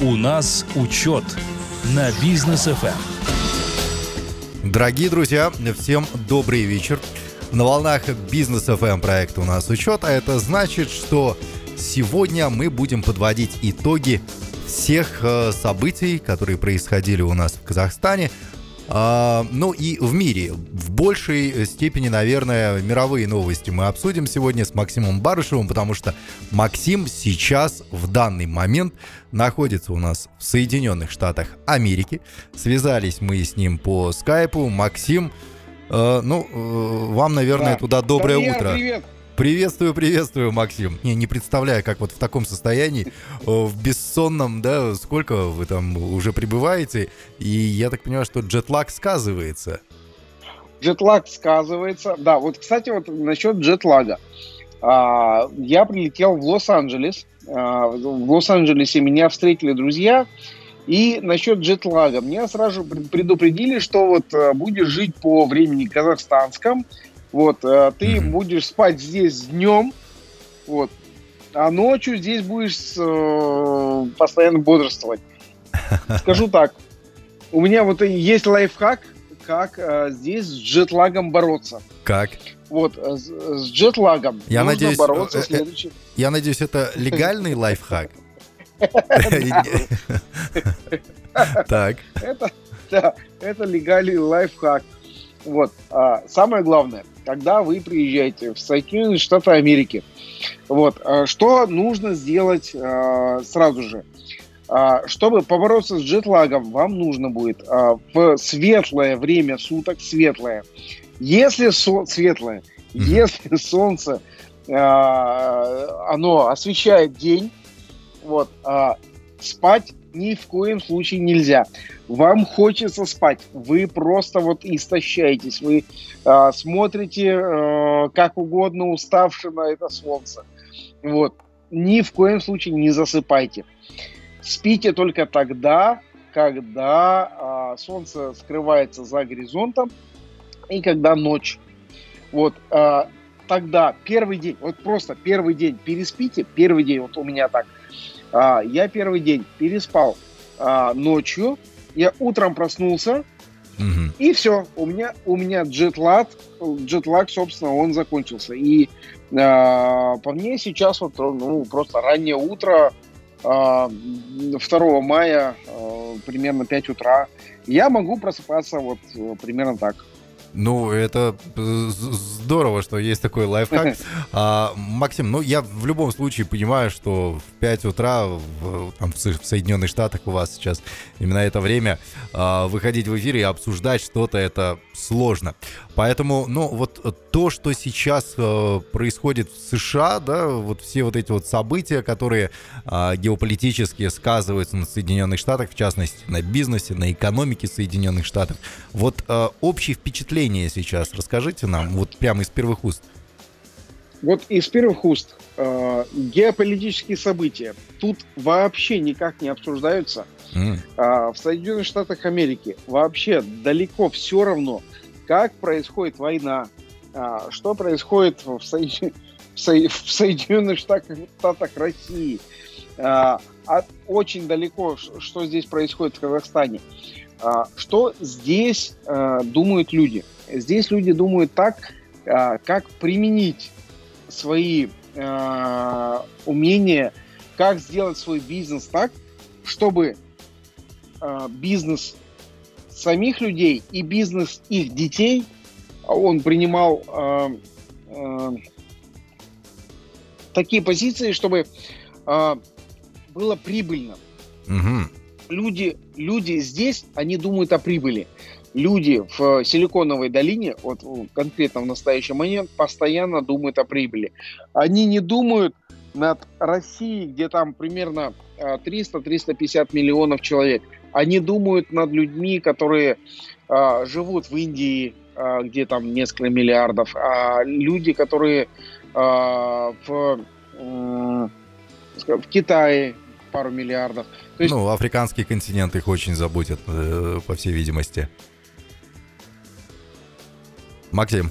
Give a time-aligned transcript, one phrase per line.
[0.00, 1.24] У нас учет
[1.94, 2.92] на бизнес FM.
[4.62, 7.00] Дорогие друзья, всем добрый вечер.
[7.50, 11.38] На волнах бизнес FM проекта у нас учет, а это значит, что
[11.78, 14.20] сегодня мы будем подводить итоги
[14.66, 18.30] всех э, событий, которые происходили у нас в Казахстане,
[18.88, 20.52] ну и в мире.
[20.52, 26.14] В большей степени, наверное, мировые новости мы обсудим сегодня с Максимом Барышевым, потому что
[26.50, 28.94] Максим сейчас, в данный момент,
[29.32, 32.20] находится у нас в Соединенных Штатах Америки.
[32.54, 34.68] Связались мы с ним по скайпу.
[34.68, 35.32] Максим,
[35.90, 37.78] э, ну, э, вам, наверное, да.
[37.78, 38.72] туда доброе Привет, утро.
[38.72, 39.04] Привет.
[39.36, 40.98] Приветствую, приветствую, Максим.
[41.02, 43.12] Не, не представляю, как вот в таком состоянии,
[43.44, 49.80] в бессонном, да, сколько вы там уже пребываете, и я так понимаю, что джетлаг сказывается.
[50.80, 52.14] Джетлаг сказывается.
[52.16, 54.18] Да, вот, кстати, вот насчет джетлага.
[54.80, 57.26] А, я прилетел в Лос-Анджелес.
[57.46, 60.26] А, в Лос-Анджелесе меня встретили друзья.
[60.86, 62.20] И насчет джетлага.
[62.20, 66.86] Меня сразу предупредили, что вот а, будешь жить по времени казахстанском,
[67.32, 68.30] вот, э, ты mm-hmm.
[68.30, 69.92] будешь спать здесь днем,
[70.66, 70.90] вот,
[71.52, 75.20] а ночью здесь будешь э, постоянно бодрствовать.
[76.18, 76.74] Скажу так,
[77.52, 79.00] у меня вот есть лайфхак,
[79.46, 81.80] как э, здесь с джетлагом бороться.
[82.04, 82.30] Как?
[82.68, 85.90] Вот, э, с, с джетлагом я нужно надеюсь, бороться э, следующим.
[86.16, 88.10] Я надеюсь, это легальный лайфхак?
[91.68, 91.96] Так.
[93.40, 94.84] Это легальный лайфхак.
[95.44, 95.72] Вот.
[95.90, 100.04] А, самое главное, когда вы приезжаете в Соединенные Штаты Америки,
[100.68, 104.04] вот, а, что нужно сделать а, сразу же?
[104.68, 110.64] А, чтобы побороться с джетлагом, вам нужно будет в светлое время суток, светлое,
[111.18, 112.62] если со- светлое,
[112.94, 113.00] mm-hmm.
[113.00, 114.22] если солнце
[114.68, 117.52] оно освещает день,
[118.24, 118.50] вот,
[119.38, 121.66] спать ни в коем случае нельзя.
[122.08, 125.84] Вам хочется спать, вы просто вот истощаетесь, вы
[126.24, 130.44] э, смотрите э, как угодно уставши на это солнце.
[131.02, 131.34] Вот.
[131.70, 133.64] Ни в коем случае не засыпайте.
[134.40, 136.00] Спите только тогда,
[136.32, 139.90] когда э, солнце скрывается за горизонтом
[140.68, 141.58] и когда ночь.
[142.30, 143.04] Вот э,
[143.46, 147.66] тогда первый день, вот просто первый день переспите, первый день, вот у меня так,
[148.32, 150.16] а, я первый день переспал
[150.58, 151.58] а, ночью,
[151.96, 153.24] я утром проснулся,
[153.78, 154.12] угу.
[154.18, 156.28] и все, у меня, у меня джетлаг,
[156.62, 158.54] джетлаг, собственно, он закончился.
[158.54, 158.88] И
[159.36, 162.92] а, по мне сейчас вот, ну, просто раннее утро,
[163.42, 167.26] а, 2 мая, а, примерно 5 утра,
[167.66, 168.98] я могу просыпаться вот
[169.40, 169.96] примерно так.
[170.52, 173.96] Ну, это здорово, что есть такой лайфхак.
[174.32, 179.16] А, Максим, ну я в любом случае понимаю, что в 5 утра в, там, в
[179.16, 180.82] Соединенных Штатах у вас сейчас
[181.18, 181.98] именно это время
[182.32, 185.54] а, выходить в эфир и обсуждать что-то, это сложно.
[185.96, 191.32] Поэтому, ну, вот то, что сейчас э, происходит в США, да, вот все вот эти
[191.32, 192.50] вот события, которые
[192.84, 198.58] э, геополитически сказываются на Соединенных Штатах, в частности, на бизнесе, на экономике Соединенных Штатов.
[198.92, 203.02] Вот э, общее впечатление сейчас расскажите нам, вот прямо из первых уст.
[204.20, 210.26] Вот из первых уст э, геополитические события тут вообще никак не обсуждаются.
[210.54, 210.78] Mm.
[210.96, 214.82] Э, в Соединенных Штатах Америки вообще далеко все равно,
[215.26, 216.68] как происходит война,
[217.12, 219.12] а, что происходит в, Соедин...
[219.54, 219.72] в, Со...
[219.72, 222.38] в Соединенных Штатах, Штатах России,
[222.98, 223.86] а, от...
[224.06, 226.80] очень далеко, что здесь происходит в Казахстане.
[227.40, 228.96] А, что здесь
[229.44, 230.24] думают люди?
[230.48, 231.92] Здесь люди думают так,
[232.24, 233.70] как применить
[234.28, 234.88] свои
[236.44, 237.12] умения,
[237.56, 239.10] как сделать свой бизнес так,
[239.64, 240.16] чтобы
[241.50, 242.16] бизнес
[242.96, 245.44] самих людей и бизнес их детей,
[246.06, 247.48] он принимал э,
[248.08, 248.50] э,
[250.54, 251.66] такие позиции, чтобы
[252.26, 252.56] э,
[253.34, 254.16] было прибыльно.
[254.66, 255.10] Угу.
[255.50, 258.26] Люди, люди здесь, они думают о прибыли.
[258.72, 261.02] Люди в Силиконовой долине, вот
[261.32, 264.32] конкретно в настоящий момент, постоянно думают о прибыли.
[264.74, 265.74] Они не думают
[266.14, 273.16] над Россией, где там примерно 300-350 миллионов человек они думают над людьми, которые
[273.68, 278.68] э, живут в Индии, э, где там несколько миллиардов, а люди, которые э,
[279.14, 280.40] в,
[280.74, 281.48] э,
[282.26, 283.14] в Китае
[283.52, 284.26] пару миллиардов.
[284.56, 284.74] То есть...
[284.74, 288.28] Ну, африканский континент их очень заботит, э, по всей видимости.
[291.12, 291.50] Максим.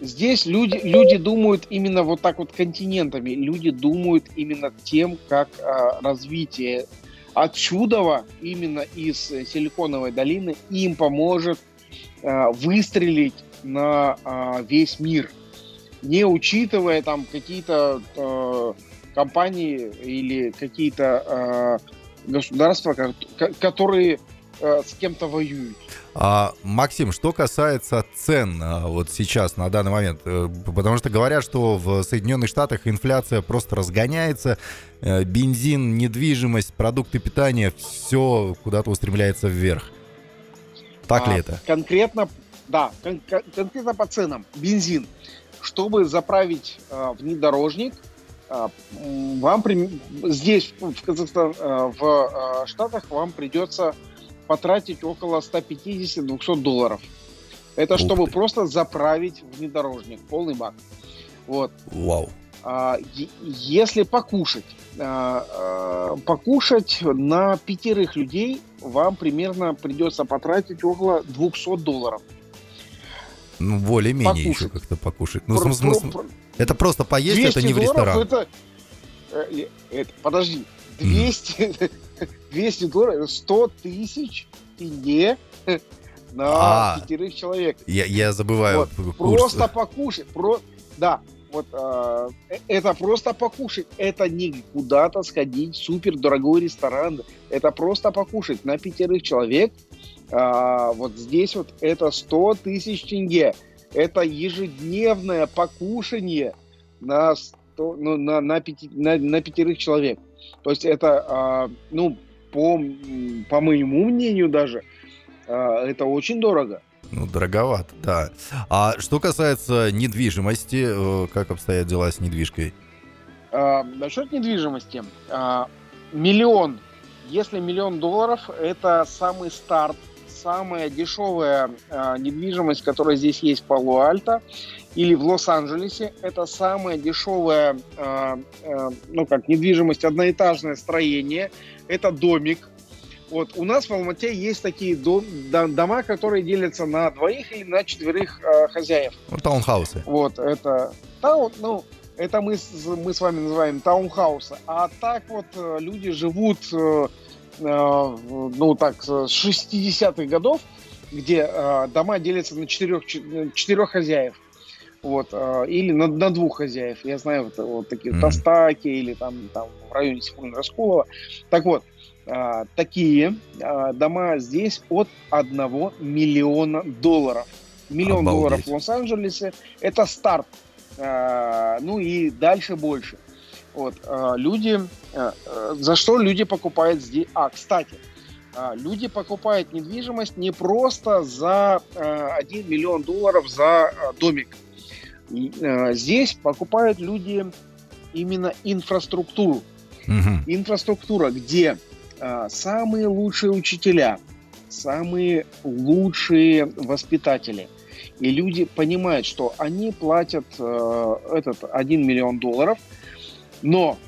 [0.00, 3.30] Здесь люди, люди думают именно вот так вот континентами.
[3.30, 6.86] Люди думают именно тем, как э, развитие
[7.34, 11.58] отсюда, именно из Силиконовой долины, им поможет
[12.22, 15.30] э, выстрелить на э, весь мир,
[16.02, 18.72] не учитывая там какие-то э,
[19.14, 21.78] компании или какие-то
[22.26, 22.94] э, государства,
[23.60, 24.18] которые
[24.60, 25.76] э, с кем-то воюют.
[26.14, 31.44] А, Максим, что касается цен а, вот сейчас, на данный момент, э, потому что говорят,
[31.44, 34.58] что в Соединенных Штатах инфляция просто разгоняется,
[35.00, 39.90] э, бензин, недвижимость, продукты питания, все куда-то устремляется вверх.
[41.06, 41.60] Так а, ли это?
[41.66, 42.28] Конкретно,
[42.68, 43.20] да, кон-
[43.54, 44.46] конкретно по ценам.
[44.54, 45.06] Бензин.
[45.60, 47.94] Чтобы заправить э, внедорожник,
[48.48, 48.68] э,
[49.40, 50.00] вам при...
[50.24, 53.94] здесь, в Казахстан, э, в э, Штатах, вам придется
[54.50, 57.00] потратить около 150-200 долларов.
[57.76, 58.32] Это Ух чтобы ты.
[58.32, 60.74] просто заправить внедорожник, полный бак.
[61.46, 61.70] Вот.
[61.92, 62.30] Вау.
[62.64, 62.98] А,
[63.44, 64.64] если покушать,
[64.98, 72.20] а, а, покушать на пятерых людей вам примерно придется потратить около 200 долларов.
[73.60, 75.44] Ну, более-менее еще как-то покушать.
[75.46, 76.24] Ну, про, смысл, про,
[76.58, 78.18] это просто поесть, это не в ресторан.
[78.18, 78.48] Это,
[79.30, 80.64] э, это, подожди,
[80.98, 81.92] 200, mm.
[82.52, 84.46] 200 долларов, 100 тысяч
[84.78, 85.36] тенге
[86.32, 87.78] на а, пятерых человек.
[87.86, 90.26] Я, я забываю вот, Просто покушать.
[90.28, 90.60] Про,
[90.96, 91.20] да,
[91.52, 93.86] вот а, э, это просто покушать.
[93.96, 97.22] Это не куда-то сходить в супер дорогой ресторан.
[97.48, 99.72] Это просто покушать на пятерых человек.
[100.30, 103.54] А, вот здесь вот это 100 тысяч тенге.
[103.92, 106.54] Это ежедневное покушание
[107.00, 110.18] на, 100, ну, на, на, пяти, на, на пятерых человек.
[110.62, 112.16] То есть это, а, ну,
[112.52, 112.80] по,
[113.48, 114.82] по моему мнению даже,
[115.46, 116.82] а, это очень дорого.
[117.12, 118.30] Ну, дороговато, да.
[118.68, 122.72] А что касается недвижимости, э, как обстоят дела с недвижкой?
[123.50, 125.02] А, насчет недвижимости.
[125.28, 125.68] А,
[126.12, 126.78] миллион.
[127.28, 129.96] Если миллион долларов, это самый старт,
[130.40, 134.40] самая дешевая а, недвижимость, которая здесь есть в Пало-Альто
[134.94, 136.12] или в Лос-Анджелесе.
[136.22, 141.50] Это самая дешевая, а, а, ну как, недвижимость, одноэтажное строение.
[141.88, 142.68] Это домик
[143.30, 147.84] вот у нас в Алмате есть такие дом, дома, которые делятся на двоих или на
[147.84, 149.14] четверых э, хозяев.
[149.30, 150.02] Ну, таунхаусы.
[150.04, 151.84] Вот, это таун, ну,
[152.16, 152.56] это мы,
[153.02, 154.58] мы с вами называем таунхаусы.
[154.66, 157.08] А так вот э, люди живут, э, э,
[157.58, 160.60] ну так, с 60-х годов,
[161.12, 164.34] где э, дома делятся на четырех, четырех хозяев.
[165.02, 166.98] Вот, э, или на, на двух хозяев.
[167.04, 168.20] Я знаю вот, вот такие mm-hmm.
[168.20, 171.06] Тастаки или там, там в районе Сифуна Раскулова.
[171.48, 171.84] Так вот,
[172.76, 173.34] такие
[173.94, 175.56] дома здесь от 1
[175.98, 177.46] миллиона долларов.
[177.88, 178.40] Миллион Обалдеть.
[178.40, 180.46] долларов в Лос-Анджелесе– это старт.
[180.96, 183.18] Ну и дальше больше.
[183.74, 184.80] Вот, а, люди,
[185.14, 185.34] а,
[185.74, 187.26] за что люди покупают здесь?
[187.34, 187.96] А, кстати,
[188.54, 194.56] а, люди покупают недвижимость не просто за а, 1 миллион долларов за а, домик.
[195.62, 197.46] А, здесь покупают люди
[198.12, 199.62] именно инфраструктуру.
[200.06, 200.44] Угу.
[200.46, 201.78] Инфраструктура, где
[202.18, 204.18] а, самые лучшие учителя,
[204.68, 207.68] самые лучшие воспитатели.
[208.18, 212.78] И люди понимают, что они платят э, этот 1 миллион долларов,
[213.62, 213.98] но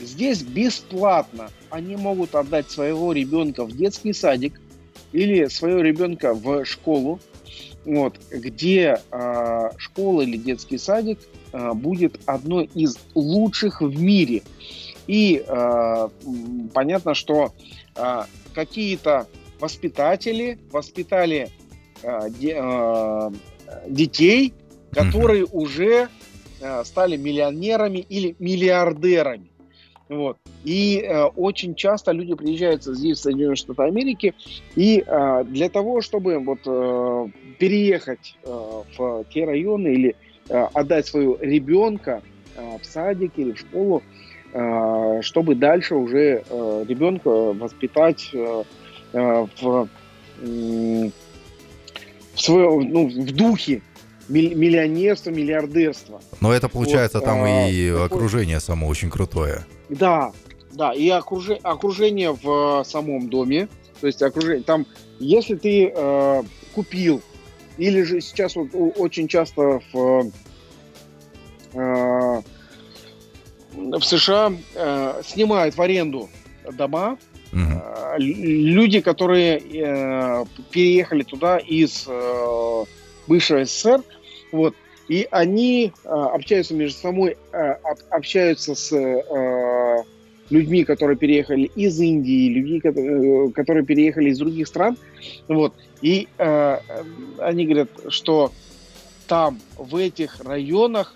[0.00, 4.60] здесь бесплатно они могут отдать своего ребенка в детский садик
[5.12, 7.20] или своего ребенка в школу,
[7.84, 11.18] вот, где э, школа или детский садик
[11.52, 14.42] э, будет одной из лучших в мире.
[15.06, 16.08] И э,
[16.72, 17.52] понятно, что
[17.94, 18.22] э,
[18.54, 19.26] какие-то
[19.60, 21.50] воспитатели воспитали
[22.02, 23.30] э, де, э,
[23.88, 24.54] детей,
[24.92, 25.52] которые mm-hmm.
[25.52, 26.08] уже
[26.84, 29.50] стали миллионерами или миллиардерами.
[30.08, 30.36] Вот.
[30.64, 34.34] И э, очень часто люди приезжают здесь, в Соединенные Штаты Америки,
[34.76, 37.26] и э, для того, чтобы вот, э,
[37.58, 40.16] переехать э, в те районы или
[40.48, 42.22] э, отдать своего ребенка
[42.56, 44.02] э, в садик или в школу,
[44.56, 48.62] Э, чтобы дальше уже э, ребенка воспитать э,
[49.12, 49.88] в,
[50.38, 51.10] в,
[52.36, 53.82] своем, ну, в духе
[54.28, 56.20] миллионерства, миллиардерства.
[56.40, 58.06] Но это получается вот, там а, и такое...
[58.06, 59.64] окружение само очень крутое.
[59.88, 60.32] Да,
[60.72, 63.68] да, и окружение, окружение в самом доме,
[64.00, 64.86] то есть окружение, там,
[65.18, 66.42] если ты э,
[66.74, 67.22] купил,
[67.78, 70.30] или же сейчас вот очень часто в
[71.74, 72.42] э,
[73.74, 76.28] в США э, снимают в аренду
[76.72, 77.18] дома.
[77.52, 77.60] Угу.
[77.60, 82.84] Э, люди, которые э, переехали туда из э,
[83.26, 84.02] бывшего СССР,
[84.52, 84.74] вот,
[85.08, 87.72] и они э, общаются между собой, э,
[88.10, 90.02] общаются с э,
[90.50, 94.96] людьми, которые переехали из Индии, людьми, которые, которые переехали из других стран.
[95.48, 95.74] Вот.
[96.00, 96.78] И э,
[97.38, 98.52] они говорят, что
[99.26, 101.14] там, в этих районах,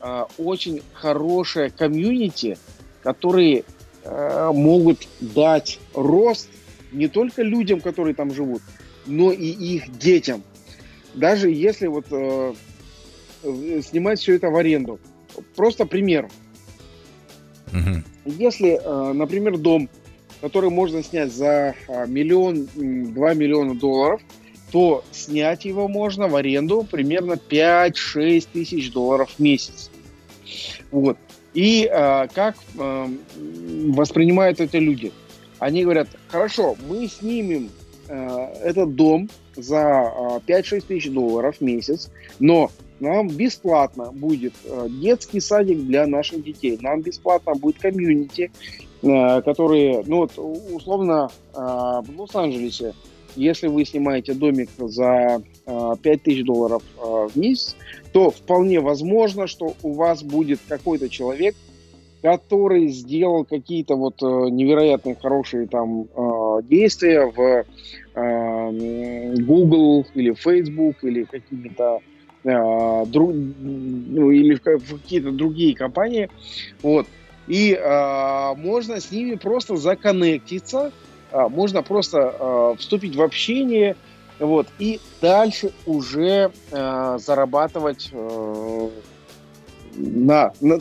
[0.00, 2.58] э, очень хорошая комьюнити,
[3.02, 3.64] которые
[4.04, 6.48] э, могут дать рост
[6.92, 8.62] не только людям, которые там живут,
[9.06, 10.42] но и их детям.
[11.14, 12.54] Даже если вот э,
[13.82, 14.98] снимать все это в аренду.
[15.56, 16.28] Просто пример.
[17.72, 18.02] Угу.
[18.38, 19.88] Если, э, например, дом,
[20.40, 22.68] который можно снять за э, миллион,
[23.14, 24.20] два миллиона долларов,
[24.70, 29.90] то снять его можно в аренду примерно 5-6 тысяч долларов в месяц.
[30.90, 31.16] Вот.
[31.54, 33.06] И э, как э,
[33.88, 35.12] воспринимают это люди?
[35.58, 37.70] Они говорят, хорошо, мы снимем
[38.12, 40.12] этот дом за
[40.46, 46.42] э, 5-6 тысяч долларов в месяц, но нам бесплатно будет э, детский садик для наших
[46.42, 48.50] детей, нам бесплатно будет комьюнити,
[49.02, 50.38] э, которые, ну вот
[50.72, 52.94] условно э, в Лос-Анджелесе
[53.36, 57.76] если вы снимаете домик за э, 5000 долларов э, в месяц,
[58.12, 61.54] то вполне возможно, что у вас будет какой-то человек,
[62.22, 66.06] который сделал какие-то вот э, невероятно хорошие там э,
[66.62, 67.64] действия в
[68.14, 72.00] э, Google или Facebook или какими-то
[72.44, 76.30] э, друг, ну, или в, какие-то другие компании,
[76.82, 77.06] вот,
[77.46, 80.92] и э, можно с ними просто законнектиться,
[81.30, 83.96] а, можно просто а, вступить в общение,
[84.38, 88.10] вот, и дальше уже а, зарабатывать
[89.96, 90.78] на, на,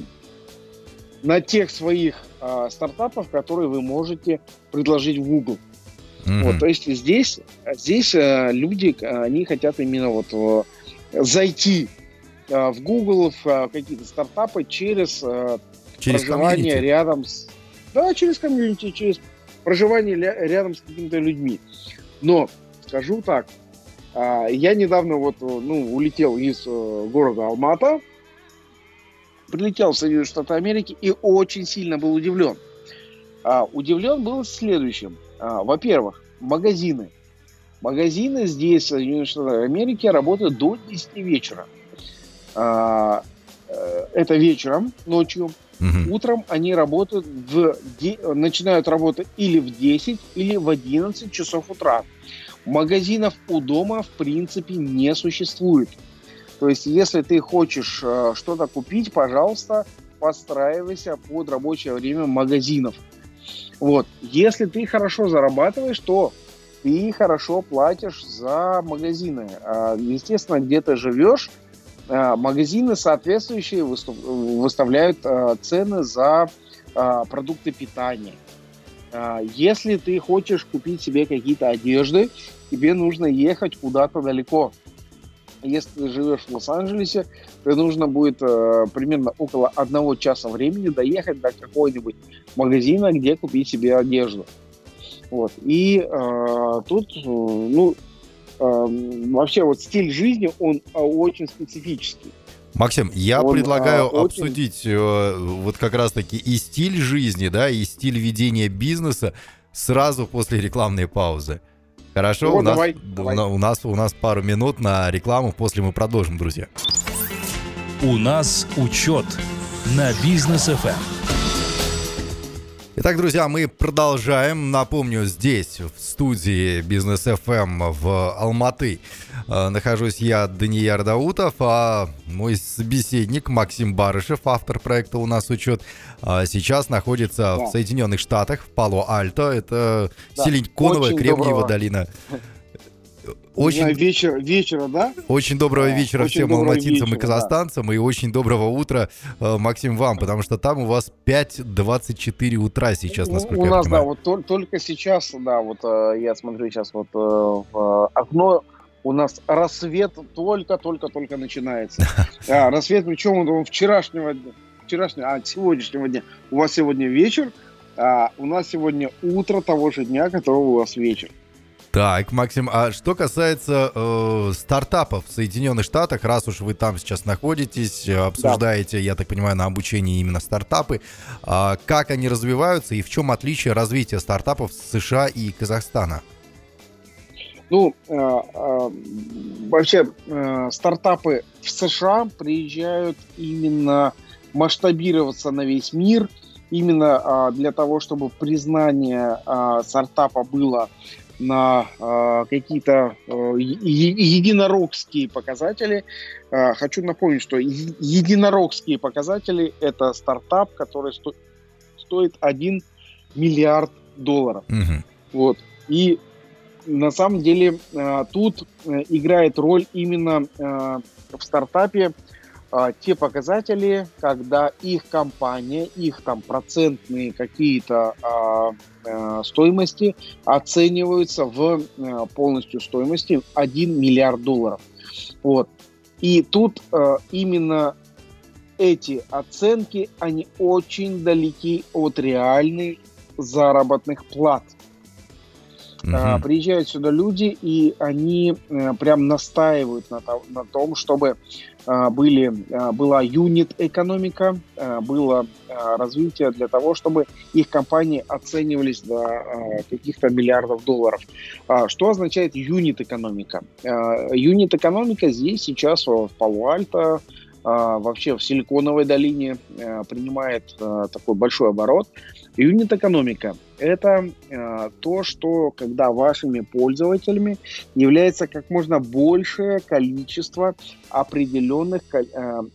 [1.24, 2.16] на тех своих
[2.70, 4.40] стартапах, которые вы можете
[4.72, 5.58] предложить в Google.
[6.28, 6.44] Mm-hmm.
[6.44, 7.40] Вот, то есть здесь,
[7.74, 10.66] здесь люди, они хотят именно вот
[11.14, 11.88] зайти
[12.50, 15.24] в Google, в какие-то стартапы через,
[16.00, 16.86] через проживание комьюнити.
[16.86, 17.48] рядом с...
[17.94, 19.20] Да, через комьюнити, через
[19.64, 21.60] проживание рядом с какими-то людьми.
[22.22, 22.50] Но
[22.86, 23.48] скажу так,
[24.14, 28.00] а, я недавно вот, ну, улетел из э, города Алмата,
[29.52, 32.58] прилетел в Соединенные Штаты Америки и очень сильно был удивлен.
[33.44, 35.18] А, удивлен был следующим.
[35.40, 37.12] А, во-первых, магазины.
[37.82, 41.66] Магазины здесь, в Соединенных Штатах Америки, работают до 10 вечера.
[42.56, 43.22] Э,
[44.14, 45.52] это вечером, ночью.
[45.80, 46.16] Угу.
[46.16, 47.76] Утром они работают в
[48.34, 52.04] начинают работать или в 10, или в 11 часов утра.
[52.66, 55.90] Магазинов у дома в принципе не существует.
[56.60, 59.86] То есть, если ты хочешь э, что-то купить, пожалуйста,
[60.20, 62.96] подстраивайся под рабочее время магазинов.
[63.80, 64.08] Вот.
[64.22, 66.34] Если ты хорошо зарабатываешь, то
[66.84, 69.50] ты хорошо платишь за магазины.
[69.64, 71.50] А, естественно, где ты живешь,
[72.10, 76.50] Э, магазины соответствующие выставляют э, цены за
[77.30, 78.34] продукты питания.
[79.54, 82.32] Если ты хочешь купить себе какие-то одежды,
[82.72, 84.72] тебе нужно ехать куда-то далеко.
[85.62, 87.28] Если ты живешь в Лос-Анджелесе,
[87.76, 92.16] нужно будет э, примерно около одного часа времени доехать до какого-нибудь
[92.56, 94.46] магазина, где купить себе одежду.
[95.30, 95.52] Вот.
[95.64, 97.96] И э, тут, ну,
[98.60, 102.32] Эм, вообще вот стиль жизни, он а, очень специфический.
[102.74, 104.44] Максим, я он, предлагаю а, очень...
[104.44, 109.34] обсудить э, вот как раз-таки и стиль жизни, да, и стиль ведения бизнеса
[109.72, 111.62] сразу после рекламной паузы.
[112.16, 113.38] Хорошо, ну, у, нас, давай, давай.
[113.38, 116.68] у нас у нас пару минут на рекламу, после мы продолжим, друзья.
[118.04, 119.26] У нас учет
[119.96, 120.94] на бизнес FM.
[122.96, 124.70] Итак, друзья, мы продолжаем.
[124.70, 129.00] Напомню, здесь, в студии Бизнес FM в Алматы,
[129.48, 135.82] э, нахожусь я, Данияр Даутов, а мой собеседник Максим Барышев, автор проекта «У нас учет»,
[136.22, 137.58] э, сейчас находится да.
[137.58, 139.52] в Соединенных Штатах, в Пало-Альто.
[139.52, 140.44] Это да.
[140.44, 142.08] Селеньконовая Кремниевая долина.
[143.58, 143.92] Очень...
[143.94, 145.14] Вечер, вечера, да?
[145.28, 147.94] Очень доброго вечера очень всем алматинцам и казахстанцам, да.
[147.96, 149.10] и очень доброго утра,
[149.40, 153.86] э, Максим, вам, потому что там у вас 5.24 утра сейчас, насколько у я нас,
[153.86, 154.04] понимаю.
[154.04, 158.64] да, вот то, только сейчас, да, вот э, я смотрю сейчас вот э, в окно,
[159.04, 162.08] у нас рассвет только-только-только начинается.
[162.48, 164.54] А, рассвет, причем он вчерашнего дня,
[164.86, 166.22] вчерашнего, а сегодняшнего дня.
[166.52, 167.52] У вас сегодня вечер,
[167.98, 171.30] а у нас сегодня утро того же дня, которого у вас вечер.
[171.98, 177.26] Так, Максим, а что касается э, стартапов в Соединенных Штатах, раз уж вы там сейчас
[177.26, 179.02] находитесь, э, обсуждаете, да.
[179.04, 181.02] я так понимаю, на обучении именно стартапы,
[181.42, 186.22] э, как они развиваются и в чем отличие развития стартапов США и Казахстана?
[187.72, 188.90] Ну, э, э,
[189.68, 194.14] вообще, э, стартапы в США приезжают именно
[194.54, 196.30] масштабироваться на весь мир
[196.70, 199.40] именно для того, чтобы признание
[199.84, 200.90] стартапа было
[201.40, 206.04] на э, какие-то э, единорогские показатели.
[206.52, 211.34] Э, хочу напомнить, что единорогские показатели– это стартап, который сто
[211.98, 212.82] стоит 1
[213.36, 214.64] миллиард долларов.
[214.70, 215.04] Угу.
[215.34, 215.58] Вот.
[215.88, 216.20] И
[216.88, 221.00] на самом деле э, тут э, играет роль именно э,
[221.38, 222.14] в стартапе
[222.72, 228.72] а, те показатели, когда их компания, их там процентные какие-то а,
[229.06, 234.82] а, стоимости оцениваются в а, полностью стоимости 1 миллиард долларов.
[235.44, 235.70] Вот.
[236.20, 237.96] И тут а, именно
[238.78, 243.00] эти оценки, они очень далеки от реальных
[243.38, 244.64] заработных плат.
[246.08, 246.44] Угу.
[246.44, 251.36] приезжают сюда люди, и они а, прям настаивают на, на том, чтобы
[251.86, 254.58] а, были, а, была юнит-экономика,
[255.02, 259.44] было развитие для того, чтобы их компании оценивались до
[259.90, 261.22] каких-то миллиардов долларов.
[261.88, 263.64] Что означает юнит-экономика?
[263.84, 267.20] Юнит-экономика здесь сейчас в Пало-Альто,
[267.64, 269.58] вообще в Силиконовой долине
[270.10, 272.08] принимает такой большой оборот.
[272.58, 277.58] Юнит-экономика– это э, то, что когда вашими пользователями
[277.96, 280.76] является как можно большее количество
[281.10, 282.24] определенных, э,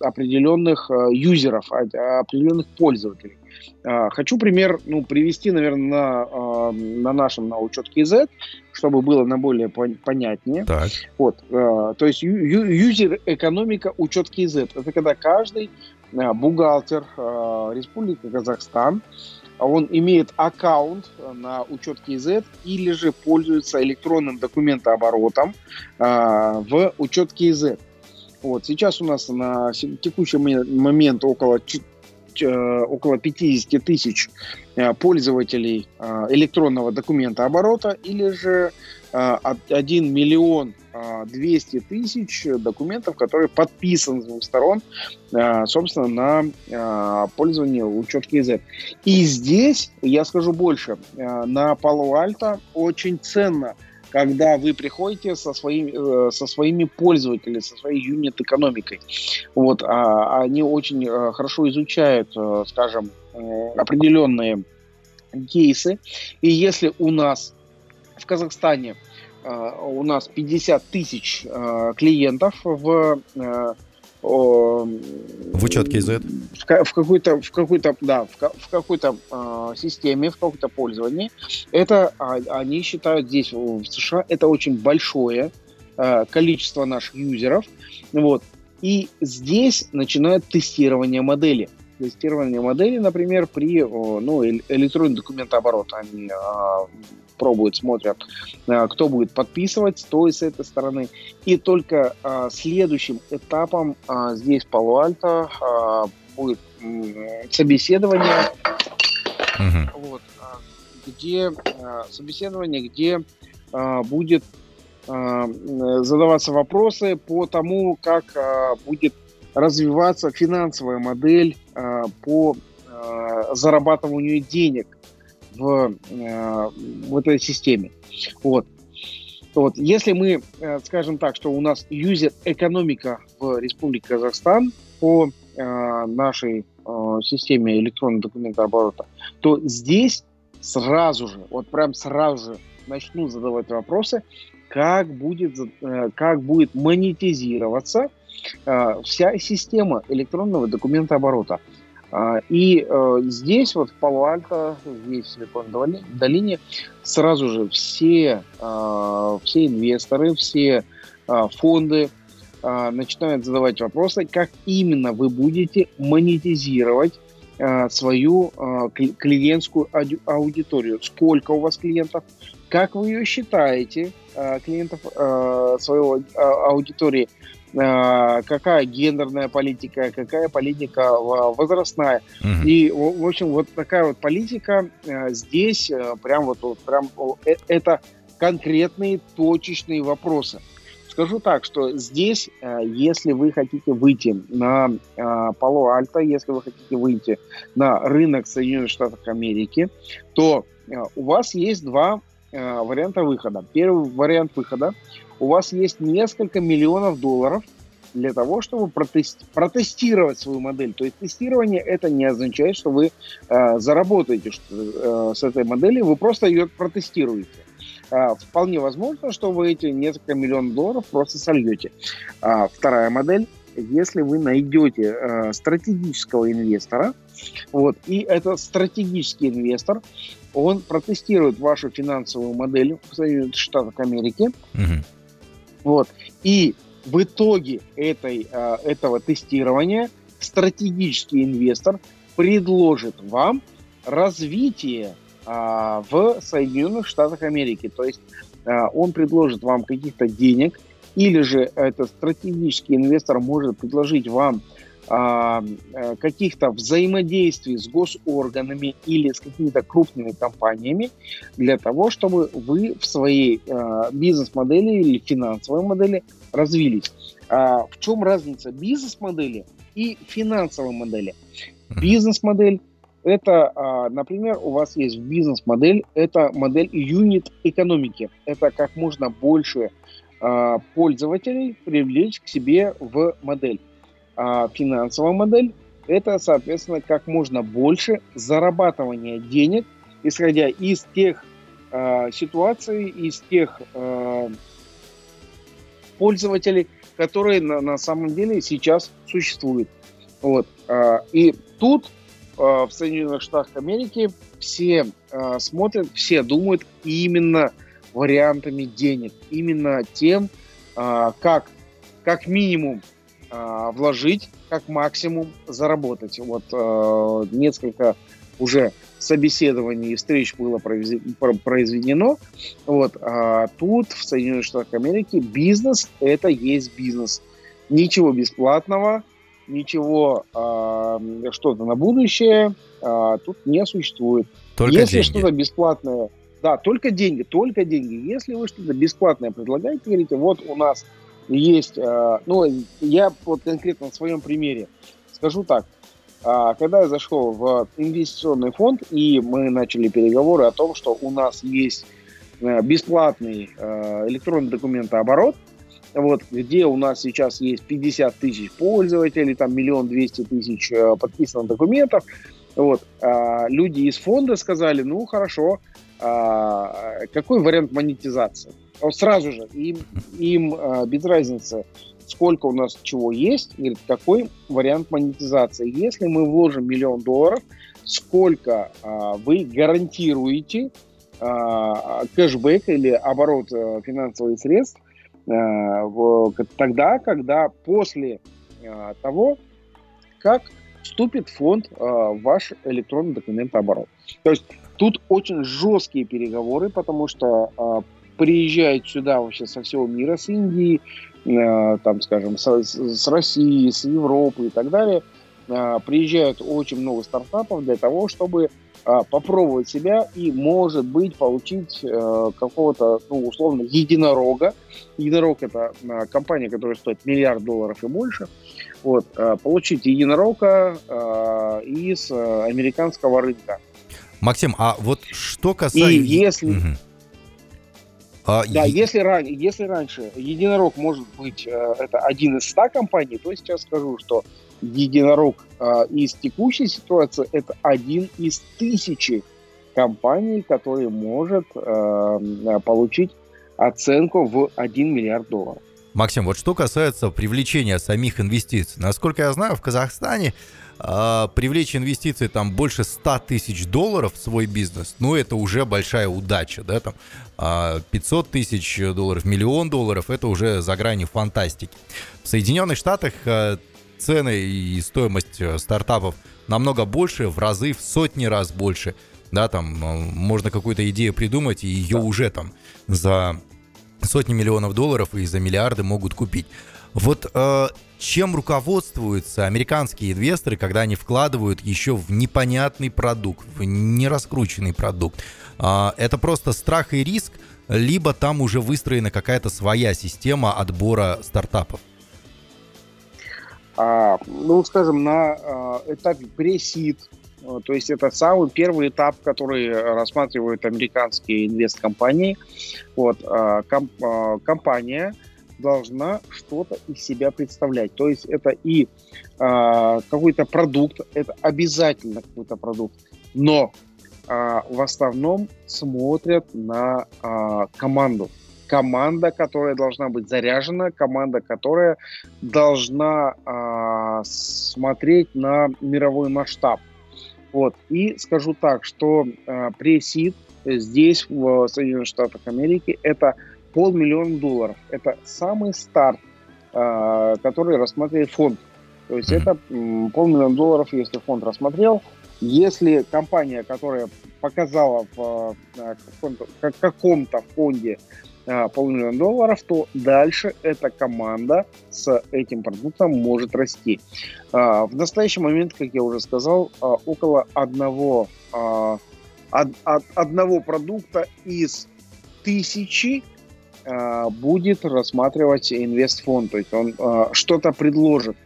[0.00, 3.36] определенных э, юзеров, определенных пользователей.
[3.84, 8.28] Э, хочу пример ну, привести, наверное, на, э, на нашем на учетке Z,
[8.72, 10.64] чтобы было на более понятнее.
[10.64, 10.90] Так.
[11.18, 15.70] Вот, э, то есть юзер-экономика учетки Z– это когда каждый
[16.12, 19.02] бухгалтер э, Республики Казахстан–
[19.62, 25.54] он имеет аккаунт на учет KZ или же пользуется электронным документооборотом
[25.98, 27.78] э, в учет KZ.
[28.42, 31.58] Вот, сейчас у нас на текущий момент около
[32.40, 34.30] э, около 50 тысяч
[34.74, 38.72] э, пользователей э, электронного документа оборота или же
[39.12, 40.74] 1 миллион
[41.26, 44.82] 200 тысяч документов, которые подписаны с двух сторон,
[45.34, 46.08] а, собственно,
[46.68, 48.60] на пользование учет KZ.
[49.04, 53.74] И здесь, я скажу больше, на Alto очень ценно
[54.12, 59.00] когда вы приходите со, своим, э, со своими пользователями, со своей юнит-экономикой.
[59.54, 63.10] Вот, а, они очень э, хорошо изучают, э, скажем,
[63.76, 64.62] определенные
[65.48, 65.98] кейсы.
[66.42, 67.54] И если у нас
[68.18, 69.11] в Казахстане Э,
[69.44, 73.74] у нас 50 тысяч э, клиентов в э,
[74.22, 76.20] в учетке Z?
[76.20, 81.32] В, в какой-то, в какой-то, да, в, в какой-то э, системе, в каком-то пользовании.
[81.72, 85.50] Это они считают здесь в США это очень большое
[85.96, 87.64] э, количество наших юзеров,
[88.12, 88.44] вот.
[88.80, 91.68] И здесь начинают тестирование модели.
[92.02, 95.92] Тестирование модели, например, при ну, электронный документооборот.
[95.92, 96.32] Они э,
[97.38, 98.18] пробуют, смотрят,
[98.66, 101.08] э, кто будет подписывать с той, с этой стороны.
[101.44, 106.58] И только а, следующим этапом а, здесь Пало-Альто а, будет
[107.52, 108.50] собеседование,
[109.60, 110.08] угу.
[110.08, 110.22] вот,
[111.06, 111.52] где
[112.10, 113.20] собеседование, где
[113.70, 114.42] будет
[115.06, 118.24] задаваться вопросы по тому, как
[118.84, 119.14] будет
[119.54, 121.56] развиваться финансовая модель
[122.22, 122.56] по
[123.52, 124.86] зарабатыванию денег
[125.56, 126.68] в, э,
[127.08, 127.90] в этой системе.
[128.42, 128.66] Вот.
[129.54, 129.76] Вот.
[129.76, 136.64] Если мы э, скажем так, что у нас юзер-экономика в Республике Казахстан по э, нашей
[136.86, 139.06] э, системе электронного документооборота,
[139.40, 140.24] то здесь
[140.60, 144.22] сразу же, вот прям сразу же начнут задавать вопросы,
[144.68, 148.08] как будет, э, как будет монетизироваться э,
[149.04, 151.54] вся система электронного документооборота.
[151.54, 151.60] оборота
[152.12, 156.58] а, и э, здесь, вот в Пало-Альто, здесь в Силиконовой долине,
[157.02, 160.84] сразу же все, э, все инвесторы, все
[161.26, 162.10] э, фонды
[162.62, 167.18] э, начинают задавать вопросы, как именно вы будете монетизировать
[167.56, 169.88] э, свою э, клиентскую
[170.26, 171.02] аудиторию.
[171.02, 172.24] Сколько у вас клиентов,
[172.68, 180.48] как вы ее считаете, э, клиентов э, своего э, аудитории, Э, какая гендерная политика, какая
[180.48, 182.22] политика возрастная.
[182.40, 182.66] Угу.
[182.66, 187.08] И, в общем, вот такая вот политика э, здесь э, прям вот, вот прям
[187.68, 188.00] это
[188.38, 190.60] конкретные точечные вопросы.
[191.08, 197.38] Скажу так, что здесь, если вы хотите выйти на Пало-Альто, если вы хотите выйти
[197.74, 199.90] на рынок Соединенных Штатов Америки,
[200.32, 200.64] то
[201.14, 203.64] у вас есть два варианта выхода.
[203.72, 204.92] Первый вариант выхода
[205.40, 207.64] у вас есть несколько миллионов долларов,
[208.14, 210.92] для того, чтобы протести- протестировать свою модель.
[210.92, 213.10] То есть тестирование это не означает, что вы
[213.48, 217.48] э, заработаете что, э, с этой моделью, вы просто ее протестируете.
[218.10, 221.92] Э, вполне возможно, что вы эти несколько миллионов долларов просто сольете.
[222.42, 227.14] Э, вторая модель если вы найдете э, стратегического инвестора,
[227.72, 230.02] вот, и этот стратегический инвестор,
[230.54, 235.04] он протестирует вашу финансовую модель в Соединенных Штатах Америки, угу.
[235.84, 236.08] вот,
[236.42, 242.00] и в итоге этой, э, этого тестирования стратегический инвестор
[242.36, 243.62] предложит вам
[244.04, 245.14] развитие
[245.46, 247.88] э, в Соединенных Штатах Америки.
[247.94, 248.20] То есть
[248.64, 250.80] э, он предложит вам каких-то денег,
[251.14, 259.40] или же этот стратегический инвестор может предложить вам а, каких-то взаимодействий с госорганами или с
[259.40, 261.10] какими-то крупными компаниями
[261.56, 267.12] для того, чтобы вы в своей а, бизнес-модели или финансовой модели развились.
[267.48, 271.34] А, в чем разница бизнес-модели и финансовой модели?
[272.00, 272.80] Бизнес-модель
[273.24, 278.30] это, например, у вас есть бизнес-модель, это модель юнит экономики.
[278.46, 279.90] Это как можно больше
[280.96, 283.80] пользователей привлечь к себе в модель
[284.44, 285.72] а финансовая модель–
[286.08, 289.86] это, соответственно, как можно больше зарабатывания денег,
[290.24, 291.44] исходя из тех
[291.92, 294.48] э, ситуаций, из тех э,
[296.18, 299.88] пользователей, которые на, на самом деле сейчас существуют.
[300.40, 300.66] Вот.
[300.88, 302.10] Э, и тут
[302.56, 304.28] в Соединенных Штатах Америки
[304.58, 305.06] все
[305.58, 307.72] смотрят, все думают именно
[308.12, 310.50] вариантами денег, именно тем,
[310.94, 311.70] как
[312.24, 313.00] как минимум
[313.52, 316.38] вложить, как максимум заработать.
[316.38, 318.16] Вот э, несколько
[318.58, 322.38] уже собеседований и встреч было произведено.
[322.86, 327.42] Вот, а тут, в Соединенных Штатах Америки, бизнес– это есть бизнес.
[327.88, 329.22] Ничего бесплатного,
[329.66, 334.46] ничего э, что-то на будущее э, тут не существует.
[334.76, 335.26] Только Если деньги.
[335.26, 336.30] что-то бесплатное,
[336.62, 338.14] да, только деньги, только деньги.
[338.14, 341.04] Если вы что-то бесплатное предлагаете, говорите, вот у нас
[341.48, 342.64] есть, э, ну,
[343.00, 344.88] я вот конкретно на своем примере
[345.32, 345.86] скажу так.
[346.44, 351.30] А, когда я зашел в инвестиционный фонд, и мы начали переговоры о том, что у
[351.30, 352.06] нас есть
[352.60, 355.56] э, бесплатный э, электронный документооборот,
[356.14, 362.24] вот, где у нас сейчас есть 50 тысяч пользователей, там миллион двести тысяч подписанных документов,
[362.76, 365.80] вот, а, люди из фонда сказали, ну, хорошо,
[366.20, 368.72] а, какой вариант монетизации?
[369.02, 369.98] Вот сразу же им,
[370.38, 371.84] им э, без разницы,
[372.26, 375.90] сколько у нас чего есть, говорит, какой вариант монетизации.
[375.90, 377.60] Если мы вложим миллион долларов,
[378.04, 380.90] сколько э, вы гарантируете
[381.40, 381.92] э,
[382.36, 388.40] кэшбэк или оборот э, финансовых средств э, в, тогда, когда после
[388.82, 389.58] э, того,
[390.38, 390.62] как
[391.02, 394.08] вступит в фонд э, ваш электронный документооборот.
[394.44, 394.64] То есть
[394.96, 401.00] тут очень жесткие переговоры, потому что э, приезжают сюда вообще со всего мира, с Индии,
[401.44, 405.22] э, там, скажем, с, с России, с Европы и так далее.
[405.68, 408.68] Э, приезжают очень много стартапов для того, чтобы
[409.04, 414.74] э, попробовать себя и, может быть, получить э, какого-то, ну, условно, единорога.
[415.18, 418.48] Единорог– это э, компания, которая стоит миллиард долларов и больше.
[419.02, 423.78] Вот, э, получить единорога э, из э, американского рынка.
[424.40, 426.10] Максим, а вот что касается...
[426.10, 426.70] И если...
[426.70, 426.96] Угу.
[428.44, 428.90] А, да, е...
[428.90, 429.46] если, ран...
[429.46, 434.42] если раньше единорог может быть э, это один из ста компаний, то сейчас скажу, что
[434.80, 439.44] единорог э, из текущей ситуации это один из тысячи
[439.94, 443.30] компаний, который может э, получить
[443.76, 445.82] оценку в 1 миллиард долларов.
[446.14, 449.00] Максим, вот что касается привлечения самих инвестиций.
[449.00, 450.52] Насколько я знаю, в Казахстане
[450.98, 456.28] э, привлечь инвестиции там больше 100 тысяч долларов в свой бизнес, ну, это уже большая
[456.28, 457.16] удача, да, там э,
[457.58, 461.96] а, 500 тысяч долларов, миллион долларов, это уже за гранью фантастики.
[462.42, 463.76] В Соединенных Штатах э,
[464.18, 466.34] цены и стоимость э, стартапов
[466.68, 469.14] намного больше, в разы, в сотни раз больше,
[469.50, 472.22] да, там можно какую-то идею придумать, и ее да.
[472.22, 472.72] уже там
[473.06, 473.60] за
[474.22, 476.66] сотни миллионов долларов и за миллиарды могут купить.
[477.12, 477.88] Вот э,
[478.22, 485.42] чем руководствуются американские инвесторы, когда они вкладывают еще в непонятный продукт, в нераскрученный продукт?
[485.78, 487.52] Э, это просто страх и риск,
[487.88, 492.00] либо там уже выстроена какая-то своя система отбора стартапов?
[493.96, 497.18] А, ну, скажем, на а, этапе пресид,
[497.64, 502.56] Э, то есть это самый первый этап, который рассматривают американские инвесткомпании.
[503.16, 505.34] Вот, э, комп, э, компания
[505.82, 508.14] должна что-то из себя представлять.
[508.14, 509.08] То есть это и э,
[509.58, 513.14] какой-то продукт, это обязательно какой-то продукт,
[513.52, 513.92] но
[514.48, 518.48] э, в основном смотрят на э, команду.
[518.86, 522.16] Команда, которая должна быть заряжена, команда, которая
[522.60, 527.00] должна э, смотреть на мировой масштаб.
[527.72, 527.94] Вот.
[528.10, 533.54] И скажу так, что э, пресид здесь, в Соединенных Штатах Америки, это
[533.92, 534.96] полмиллиона долларов.
[535.10, 536.40] Это самый старт,
[536.92, 538.78] э, который рассматривает фонд.
[539.28, 539.76] То есть это
[540.34, 542.22] полмиллиона долларов, если фонд рассмотрел.
[542.60, 544.28] Если компания, которая
[544.60, 546.14] показала в э,
[547.00, 548.18] каком-то фонде
[548.66, 554.20] э, полмиллиона долларов, то дальше эта команда с этим продуктом может расти.
[554.72, 558.48] В настоящий момент, как я уже сказал, около одного,
[559.70, 562.08] одного продукта из
[562.62, 563.42] тысячи
[564.04, 568.56] будет рассматривать инвестфонд, то есть он э, что-то предложит,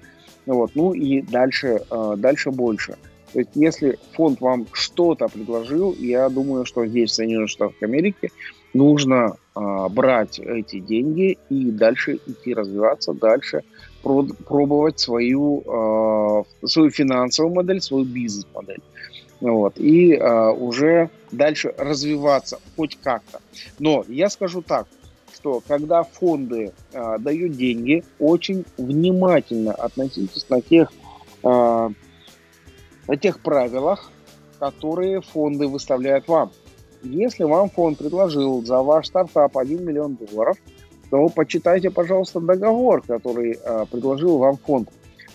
[0.47, 2.97] вот, ну и дальше, э, дальше больше.
[3.33, 8.31] То есть если фонд вам что-то предложил, я думаю, что здесь, в Соединенных Штатах Америки,
[8.73, 13.63] нужно брать эти деньги и дальше идти развиваться, дальше
[14.03, 18.83] пробовать свою, свою финансовую модель, свою бизнес-модель.
[19.41, 23.41] Вот, и уже дальше развиваться хоть как-то.
[23.79, 24.87] Но я скажу так,
[25.37, 30.91] что когда фонды э, дают деньги, очень внимательно относитесь на тех,
[31.43, 31.89] э,
[33.09, 34.11] на тех правилах,
[34.59, 36.53] которые фонды выставляют вам.
[37.03, 40.57] Если вам фонд предложил за ваш стартап 1 миллион долларов,
[41.11, 44.89] то почитайте, пожалуйста, договор, который э, предложил вам фонд.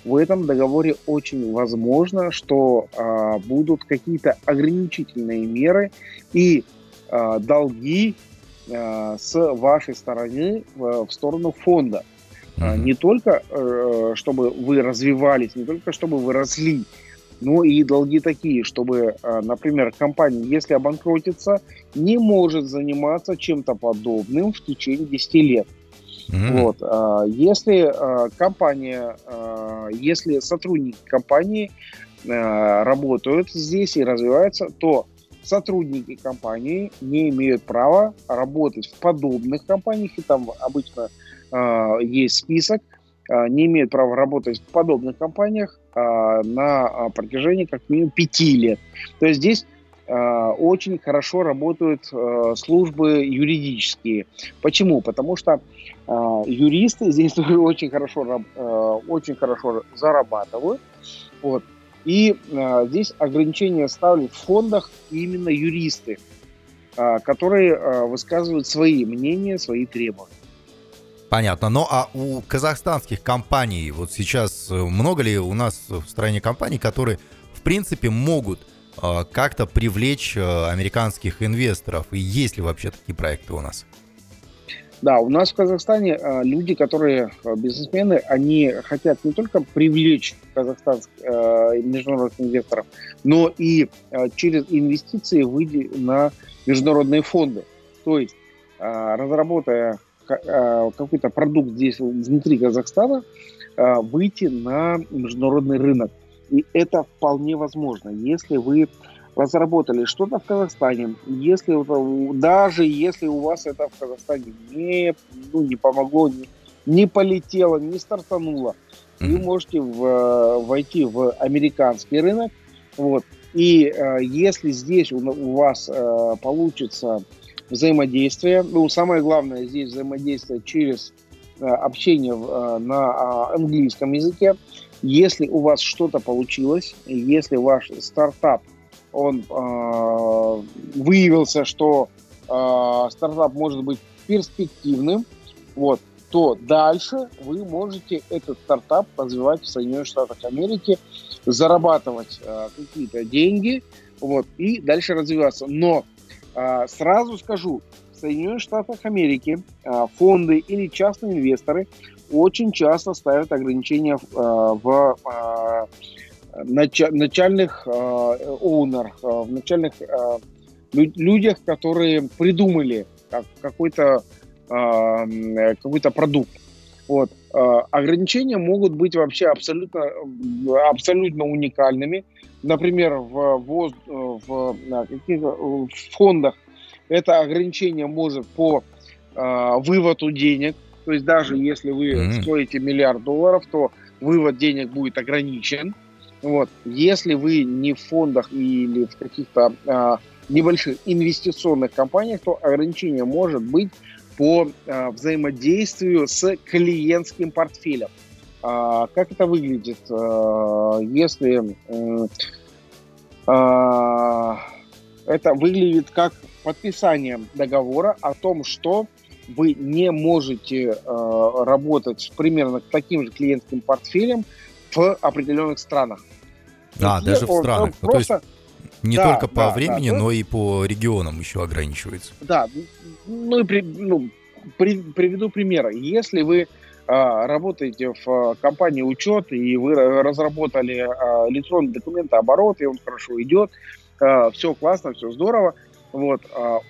[0.03, 5.91] В этом договоре очень возможно, что э, будут какие-то ограничительные меры
[6.33, 6.65] и
[7.09, 8.15] э, долги
[8.71, 12.03] с вашей стороны в сторону фонда.
[12.57, 12.77] Mm-hmm.
[12.77, 16.83] Не только э, чтобы вы развивались, не только чтобы вы росли,
[17.39, 21.61] но и долги такие, чтобы, э, например, компания, если обанкротится,
[21.95, 25.67] не может заниматься чем-то подобным в течение 10 лет.
[26.29, 26.61] Mm-hmm.
[26.61, 26.77] Вот.
[27.29, 27.91] Если
[28.37, 29.17] компания,
[29.91, 31.71] если сотрудники компании
[32.23, 35.07] работают здесь и развиваются, то
[35.43, 41.09] сотрудники компании не имеют права работать в подобных компаниях, и там обычно
[41.51, 42.81] э, есть список,
[43.29, 48.79] э, не имеют права работать в подобных компаниях э, на протяжении как минимум пяти лет.
[49.19, 49.65] То есть здесь
[50.07, 52.03] очень хорошо работают
[52.57, 54.25] службы юридические.
[54.61, 54.99] Почему?
[54.99, 55.61] Потому что
[56.45, 58.41] юристы здесь очень хорошо,
[59.07, 60.81] очень хорошо зарабатывают.
[61.41, 61.63] Вот.
[62.05, 66.17] И э, здесь ограничения ставят в фондах именно юристы,
[66.97, 70.35] э, которые э, высказывают свои мнения, свои требования.
[71.31, 71.69] Понятно.
[71.69, 76.77] Ну а у казахстанских компаний, вот сейчас э, много ли у нас в стране компаний,
[76.77, 77.19] которые
[77.53, 78.67] в принципе могут
[79.01, 82.07] э, как-то привлечь э, американских инвесторов?
[82.11, 83.85] И есть ли вообще такие проекты у нас?
[85.01, 90.35] Да, у нас в Казахстане э, люди, которые э, бизнесмены, они хотят не только привлечь
[90.53, 92.85] казахстанских э, международных инвесторов,
[93.23, 93.89] но и
[94.35, 96.31] через инвестиции выйти на
[96.67, 97.63] международные фонды.
[98.03, 98.35] То есть,
[98.79, 103.23] разработая какой-то продукт здесь внутри Казахстана,
[103.77, 106.11] выйти на международный рынок.
[106.49, 108.87] И это вполне возможно, если вы
[109.35, 111.75] разработали что-то в Казахстане, если
[112.33, 115.15] даже если у вас это в Казахстане не,
[115.53, 116.49] ну, не помогло, не,
[116.85, 118.75] не полетело, не стартануло,
[119.19, 119.27] mm-hmm.
[119.27, 122.51] вы можете в, войти в американский рынок,
[122.97, 127.23] вот, и э, если здесь у, у вас э, получится
[127.69, 131.13] взаимодействие, ну, самое главное здесь взаимодействие через
[131.59, 134.55] э, общение э, на э, английском языке,
[135.01, 138.61] если у вас что-то получилось, если ваш стартап
[139.11, 140.61] он э,
[140.95, 142.09] выявился, что
[142.47, 145.25] э, стартап может быть перспективным,
[145.75, 150.97] вот, то дальше вы можете этот стартап развивать в Соединенных Штатах Америки,
[151.45, 153.83] зарабатывать э, какие-то деньги,
[154.19, 155.65] вот, и дальше развиваться.
[155.67, 156.05] Но
[156.55, 157.81] э, сразу скажу,
[158.13, 161.87] в Соединенных Штатах Америки э, фонды или частные инвесторы
[162.31, 165.85] очень часто ставят ограничения э, в э,
[166.53, 170.39] начальных оунерах, э, в начальных э,
[170.93, 173.05] людях, которые придумали
[173.61, 174.23] какой-то
[174.69, 176.49] э, какой-то продукт.
[177.07, 177.29] Вот.
[177.51, 180.05] Ограничения могут быть вообще абсолютно,
[180.89, 182.23] абсолютно уникальными.
[182.63, 184.77] Например, в, в, в,
[185.27, 186.55] в фондах
[187.09, 188.81] это ограничение может по
[189.35, 192.41] выводу денег То есть даже если вы mm-hmm.
[192.43, 195.93] стоите миллиард долларов, то вывод денег будет ограничен.
[196.41, 196.69] Вот.
[196.85, 203.61] Если вы не в фондах или в каких-то а, небольших инвестиционных компаниях, то ограничение может
[203.61, 203.89] быть
[204.37, 208.09] по а, взаимодействию с клиентским портфелем.
[208.63, 211.77] А, как это выглядит, а, если
[213.47, 214.57] а,
[215.25, 219.07] это выглядит как подписание договора о том, что
[219.47, 224.45] вы не можете э, работать примерно таким же клиентским портфелем
[224.95, 226.23] в определенных странах.
[227.01, 227.93] А, Где даже в странах.
[228.01, 228.27] Ну, просто...
[228.27, 228.45] то есть
[229.03, 232.33] не да, только по да, времени, да, но и по регионам еще ограничивается.
[232.41, 232.67] Да,
[233.25, 234.29] ну и при, ну,
[234.77, 235.89] при, приведу пример.
[235.89, 236.67] Если вы
[237.07, 243.41] а, работаете в а, компании учет и вы разработали а, электронный документооборот, и он хорошо
[243.41, 243.71] идет,
[244.53, 245.73] все классно, все здорово,
[246.11, 246.41] вот,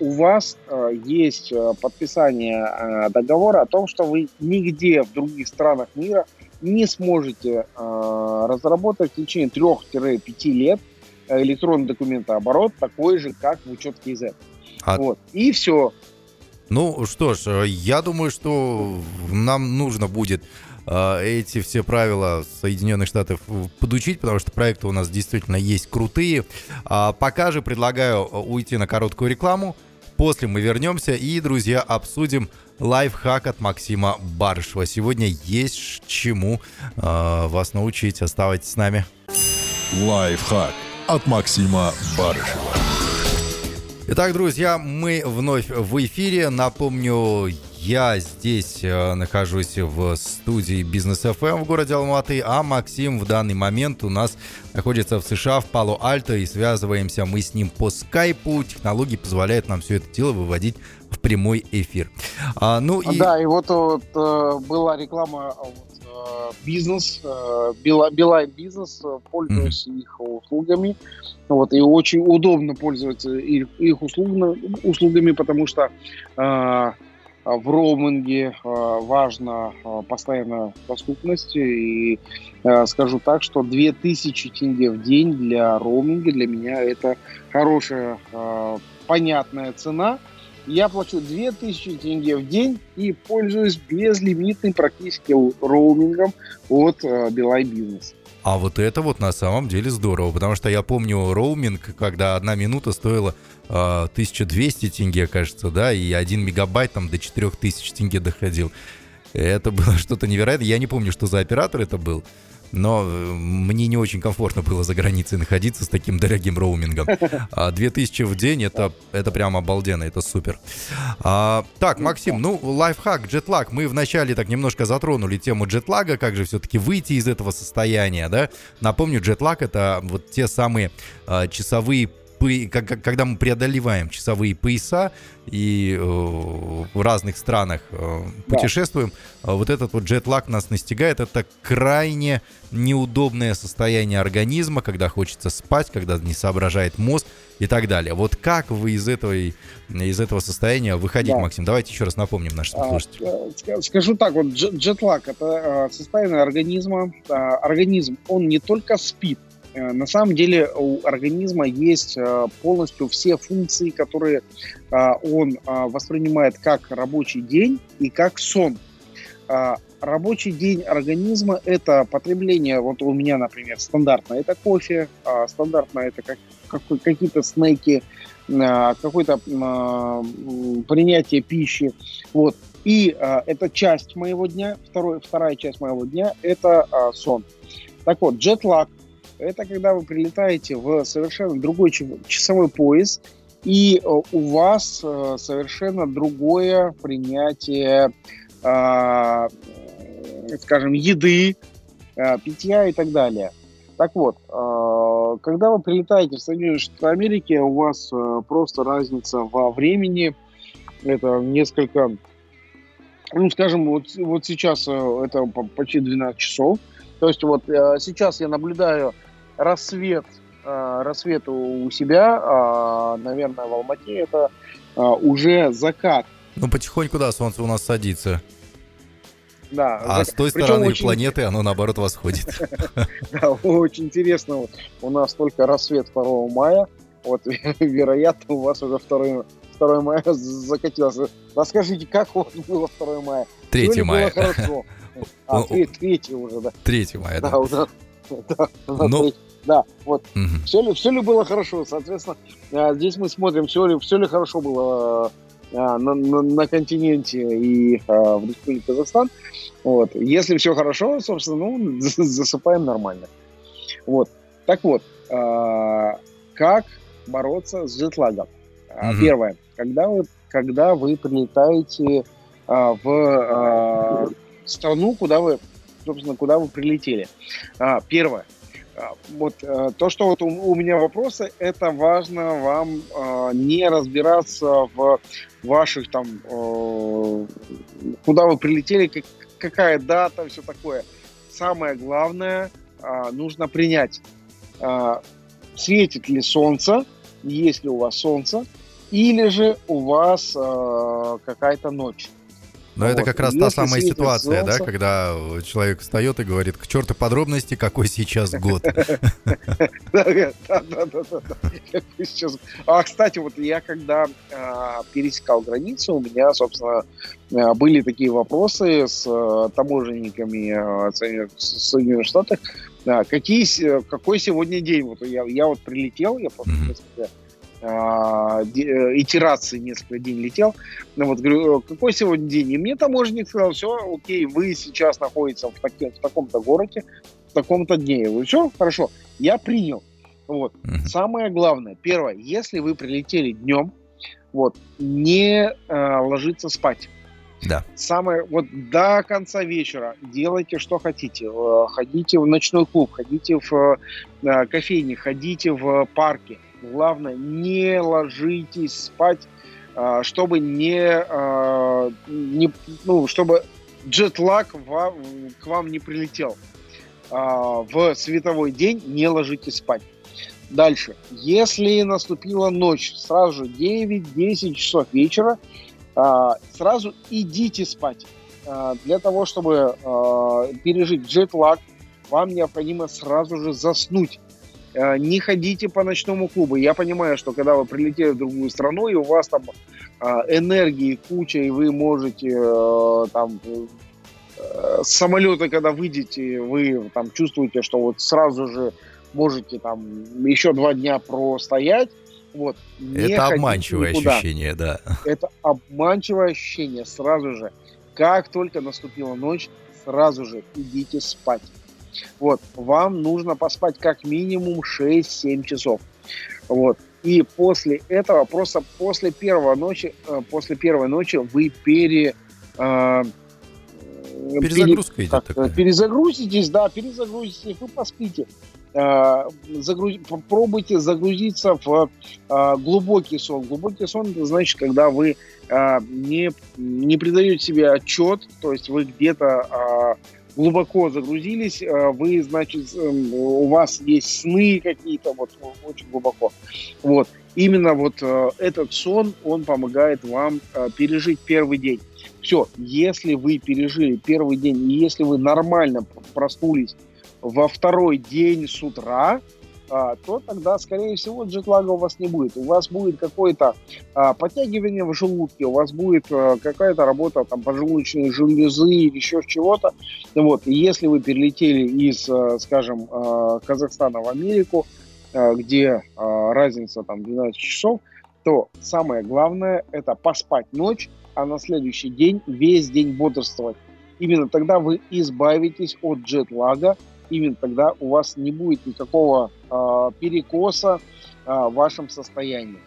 [0.02, 0.58] у вас
[1.06, 6.26] есть подписание договора о том, что вы нигде в других странах мира
[6.62, 10.80] не сможете а, разработать в течение 3-5 лет
[11.40, 14.34] электронный документооборот такой же, как в учетке КИЗ.
[14.84, 14.98] А...
[14.98, 15.20] Вот.
[15.34, 15.94] И все.
[16.70, 18.98] Ну что ж, я думаю, что
[19.30, 20.44] нам нужно будет
[20.88, 23.42] э, эти все правила Соединенных Штатов
[23.80, 26.46] подучить, потому что проекты у нас действительно есть крутые.
[26.86, 29.76] А пока же предлагаю уйти на короткую рекламу.
[30.16, 32.50] После мы вернемся и, друзья, обсудим
[32.82, 34.86] лайфхак от Максима Барышева.
[34.86, 36.60] Сегодня есть чему
[36.98, 38.22] э, вас научить.
[38.22, 39.06] Оставайтесь с нами.
[40.02, 40.74] Лайфхак
[41.08, 42.74] от Максима Барышева.
[44.08, 46.50] Итак, друзья, мы вновь в эфире.
[46.50, 53.20] Напомню, я здесь э, нахожусь в студии Бизнес FM эм в городе Алматы, а Максим
[53.20, 54.38] в данный момент у нас
[54.74, 58.64] находится в США, в Пало-Альто, и связываемся мы с ним по скайпу.
[58.64, 60.76] Технологии позволяют нам все это дело выводить
[61.22, 62.10] прямой эфир.
[62.56, 63.18] А, ну и...
[63.18, 70.00] Да, и вот, вот э, была реклама вот, Э, бизнес, э, Билайн бизнес, пользуюсь mm-hmm.
[70.00, 70.96] их услугами.
[71.48, 75.90] Вот, и очень удобно пользоваться их, их услугами, услугами, потому что
[76.38, 76.96] в
[77.44, 79.74] роуминге важна
[80.08, 81.56] постоянная доступность.
[81.58, 82.20] И
[82.86, 87.18] скажу так, что 2000 тенге в день для роуминга для меня это
[87.52, 88.18] хорошая,
[89.08, 90.20] понятная цена–
[90.68, 96.34] я плачу 2000 тенге в день и пользуюсь безлимитным практически роумингом
[96.70, 98.14] от э, Билай Бизнес.
[98.44, 102.56] А вот это вот на самом деле здорово, потому что я помню роуминг, когда одна
[102.56, 103.36] минута стоила
[103.70, 108.72] э, 1200 тенге, кажется, да, и один мегабайт там до 4000 тенге доходил.
[109.34, 110.68] Это было что-то невероятное.
[110.68, 112.24] Я не помню, что за оператор это был
[112.72, 117.08] но э, мне не очень комфортно было за границей находиться с таким дорогим роумингом.
[117.52, 120.60] А 2000 в день это, это прям обалденно, это супер.
[121.20, 123.72] А, так, Максим, ну, лайфхак, джетлаг.
[123.72, 128.50] Мы вначале так немножко затронули тему джетлага, как же все-таки выйти из этого состояния, да?
[128.80, 130.92] Напомню, джетлаг это вот те самые
[131.28, 132.10] а, часовые
[132.80, 135.12] когда мы преодолеваем часовые пояса
[135.46, 139.12] и э, в разных странах э, путешествуем,
[139.44, 139.54] да.
[139.54, 141.20] вот этот вот джетлаг нас настигает.
[141.20, 147.28] Это крайне неудобное состояние организма, когда хочется спать, когда не соображает мозг
[147.60, 148.16] и так далее.
[148.16, 151.40] Вот как вы из этого, из этого состояния выходить, да.
[151.40, 151.64] Максим?
[151.64, 153.52] Давайте еще раз напомним нашим а, слушателям.
[153.68, 157.14] Э, скажу так, вот джетлаг– это состояние организма.
[157.30, 163.38] Организм, он не только спит, Э, на самом деле у организма есть э, полностью все
[163.38, 164.42] функции, которые
[164.92, 168.78] э, он воспринимает как рабочий день и как сон.
[170.00, 175.10] Рабочий день организма– это потребление, вот у меня, например, стандартно это кофе,
[175.48, 176.38] стандартно это как,
[177.04, 178.02] какие-то снеки,
[178.48, 179.38] какое-то
[180.88, 181.92] принятие пищи.
[182.34, 182.56] Вот.
[182.86, 187.44] И это часть моего дня, второй, вторая часть моего дня– это сон.
[188.06, 188.90] Так вот, джетлаг
[189.42, 193.20] это когда вы прилетаете в совершенно другой часовой пояс,
[193.64, 198.12] и э, у вас э, совершенно другое принятие,
[198.64, 199.48] а,
[200.60, 201.56] скажем, еды,
[202.44, 203.52] питья и так далее.
[203.98, 204.38] Так вот,
[205.42, 210.36] когда вы прилетаете в Соединенные Штаты Америки, у вас э, просто разница во времени,
[211.04, 212.12] это несколько,
[213.34, 215.46] ну, скажем, вот, вот сейчас это
[215.76, 216.78] почти 12 часов,
[217.20, 219.16] то есть вот сейчас я наблюдаю
[219.58, 220.26] рассвет,
[220.64, 224.52] э, рассвет у себя, а, наверное, в Алмате это
[224.96, 226.26] а, уже закат.
[226.56, 228.42] Ну, потихоньку, да, солнце у нас садится.
[229.72, 229.98] Да.
[230.06, 231.06] А с той стороны очень...
[231.06, 232.46] планеты оно, наоборот, восходит.
[233.32, 234.68] Да, очень интересно.
[235.02, 236.88] У нас только рассвет 2 мая.
[237.24, 237.42] Вот,
[237.80, 239.46] вероятно, у вас уже 2
[239.80, 241.18] 2 мая закатилось.
[241.56, 243.48] Расскажите, как у вас было 2 мая?
[243.72, 244.30] 3 мая.
[244.30, 244.86] Хорошо.
[245.46, 246.72] А, 3, 3 уже, да.
[246.86, 247.52] 3 мая, да.
[248.88, 249.34] Да, уже.
[249.66, 250.24] Да, вот.
[250.34, 250.64] мгм.
[250.66, 251.86] Все ли, все ли было хорошо?
[251.86, 252.36] Соответственно,
[252.72, 255.32] а, здесь мы смотрим, все ли, все ли хорошо было
[255.74, 259.30] а, на, на- на континенте и а, в Республике Казахстан.
[259.84, 260.16] Вот.
[260.16, 263.28] Если все хорошо, собственно, ну, засыпаем нормально.
[264.08, 264.30] Вот.
[264.66, 266.18] Так вот, а,
[266.56, 266.86] как
[267.28, 268.48] бороться с джетлагом?
[269.02, 269.20] Мгм.
[269.22, 269.56] Первое.
[269.76, 272.24] Когда вы, когда вы прилетаете
[272.68, 274.28] а, в а,
[274.66, 275.60] страну, куда вы,
[276.06, 277.28] собственно, куда вы прилетели.
[277.80, 278.46] А, Первое.
[278.96, 283.88] А, Вот э, то, что вот у, у меня вопросы, это важно вам э, не
[283.88, 285.20] разбираться в
[285.64, 287.46] ваших там, э,
[288.26, 289.26] куда вы прилетели, как-
[289.58, 291.04] какая дата, все такое.
[291.50, 292.72] Самое главное,
[293.02, 294.22] а, нужно принять,
[294.80, 295.22] а,
[295.76, 297.06] светит ли солнце,
[297.44, 298.66] есть ли у вас солнце,
[299.12, 302.30] или же у вас э, какая-то ночь.
[302.96, 303.26] Но это Вот.
[303.26, 305.36] как раз та Если самая светит ситуация, да, солнце- когда
[305.66, 308.84] человек встает и говорит, к черту подробности, какой сейчас год.
[310.12, 311.56] Да, да, да, да, да, да.
[312.86, 317.04] А, кстати, вот я когда а, пересекал границу, у меня, собственно,
[317.54, 321.12] а, были такие вопросы с а, таможенниками
[321.58, 322.60] Соединенных Штатов.
[323.06, 325.04] Какие, какой сегодня день?
[325.04, 327.30] Вот я, я вот прилетел, я просто несколько
[327.82, 330.76] а, э, итераций несколько дней летел.
[331.16, 332.72] Ну вот говорю, «Э, какой сегодня день?
[332.72, 337.04] И мне таможенник сказал, все, окей, вы сейчас находитесь в, таки- в таком-то городе,
[337.50, 338.20] в таком-то дне.
[338.20, 339.10] Я говорю, все, хорошо,
[339.40, 340.04] я принял.
[340.48, 340.74] Вот.
[341.08, 343.94] Самое главное, первое, если вы прилетели днем,
[344.54, 347.10] вот, не э, ложиться спать.
[347.64, 347.84] Да.
[347.96, 351.46] Самое, вот до конца вечера делайте, что хотите.
[351.46, 353.98] Э, Ходите в ночной клуб, ходите в
[354.42, 356.58] кофейни, ходите в парке.
[356.82, 359.48] Главное, не ложитесь спать,
[359.96, 362.72] э, чтобы не, э, не
[363.06, 363.64] ну, чтобы
[364.08, 365.16] джетлаг вам,
[365.60, 366.58] к вам не прилетел.
[367.32, 370.02] А, в световой день не ложитесь спать.
[370.70, 371.16] Дальше.
[371.32, 375.58] Если наступила ночь, сразу же 9-10 часов вечера,
[376.16, 378.26] а, сразу идите спать.
[378.66, 381.80] А, Для того, чтобы а, пережить джетлаг,
[382.30, 384.40] вам необходимо сразу же заснуть.
[384.96, 386.76] А, Не ходите по ночному клубу.
[386.76, 389.64] Я понимаю, что когда вы прилетели в другую страну, и у вас там
[390.20, 397.32] а, энергии куча, и вы можете э, там э, с самолета, когда выйдете, вы там
[397.32, 398.94] чувствуете, что вот сразу же
[399.34, 400.06] можете там
[400.46, 402.10] еще два дня простоять.
[402.54, 402.76] Вот.
[403.16, 404.32] Это обманчивое никуда.
[404.32, 405.00] ощущение, да.
[405.26, 407.06] Это обманчивое ощущение.
[407.06, 407.72] Сразу же,
[408.14, 409.70] как только наступила ночь,
[410.04, 411.62] сразу же идите спать.
[412.40, 416.02] Вот, вам нужно поспать как минимум 6-7 часов.
[416.68, 416.98] Вот.
[417.24, 422.36] И после этого, просто после первой ночи, э, после первой ночи вы пере,
[422.78, 423.24] э,
[424.50, 425.68] пере- Перезагрузка идет как, такая.
[425.68, 428.48] э, перезагрузитесь, да, перезагрузитесь, вы поспите.
[428.94, 432.10] Э, загруз- Попробуйте загрузиться в
[432.50, 433.62] э, глубокий сон.
[433.64, 435.38] Глубокий сон это значит, когда вы
[435.70, 442.42] э, не, не придаете себе отчет, то есть вы где-то э, глубоко загрузились, э, вы,
[442.44, 445.50] значит, эм, у вас есть сны какие-то вот
[445.84, 446.52] очень глубоко.
[447.04, 447.28] Вот.
[447.56, 452.00] Именно вот э, этот сон, он помогает вам э, пережить первый день.
[452.42, 456.96] Все, если вы пережили первый день, и если вы нормально проснулись
[457.42, 459.42] во второй день с утра,
[460.26, 462.56] то тогда, скорее всего, джетлага у вас не будет.
[462.56, 463.76] У вас будет какое-то
[464.14, 469.42] а, подтягивание в желудке, у вас будет а, какая-то работа там поджелудочной железы или еще
[469.46, 469.92] чего-то.
[470.34, 470.66] Вот.
[470.66, 474.86] И если вы перелетели из, а, скажем, а, Казахстана в Америку,
[475.34, 478.00] а, где а, разница там 12 часов,
[478.44, 483.78] то самое главное это поспать ночь, а на следующий день весь день бодрствовать.
[484.20, 486.96] Именно тогда вы избавитесь от джетлага,
[487.32, 491.00] именно тогда у вас не будет никакого э, перекоса
[491.46, 492.80] э, в вашем состоянии.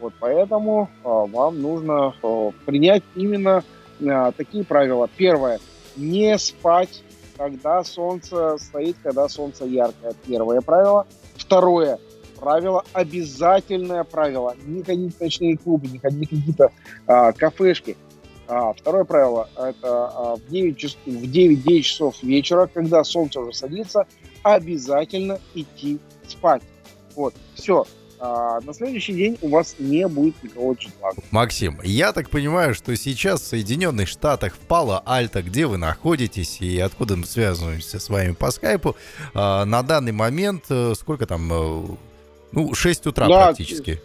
[0.00, 3.62] Вот поэтому э, вам нужно э, принять именно
[4.00, 5.08] э, такие правила.
[5.16, 5.60] Первое,
[5.96, 7.04] не спать,
[7.36, 10.14] когда солнце стоит, когда солнце яркое.
[10.26, 11.06] Первое правило.
[11.36, 11.98] Второе,
[12.42, 16.72] правило, обязательное правило, не ходить в ночные клубы, не ходить в какие-то
[17.06, 17.96] а, кафешки.
[18.52, 23.54] А, второе правило, это а, в 9 час- в 9-10 часов вечера, когда солнце уже
[23.54, 24.06] садится,
[24.42, 25.98] обязательно идти
[26.28, 26.62] спать.
[27.16, 27.86] Вот, все.
[28.20, 31.16] на следующий день у вас не будет никакого джетлага.
[31.30, 36.78] Максим, я так понимаю, что сейчас в Соединенных Штатах, в Пало-Альто, где вы находитесь и
[36.78, 38.96] откуда мы связываемся с вами по скайпу,
[39.34, 41.96] а, на данный момент э, сколько там, э,
[42.52, 44.00] ну, 6 утра Да, практически.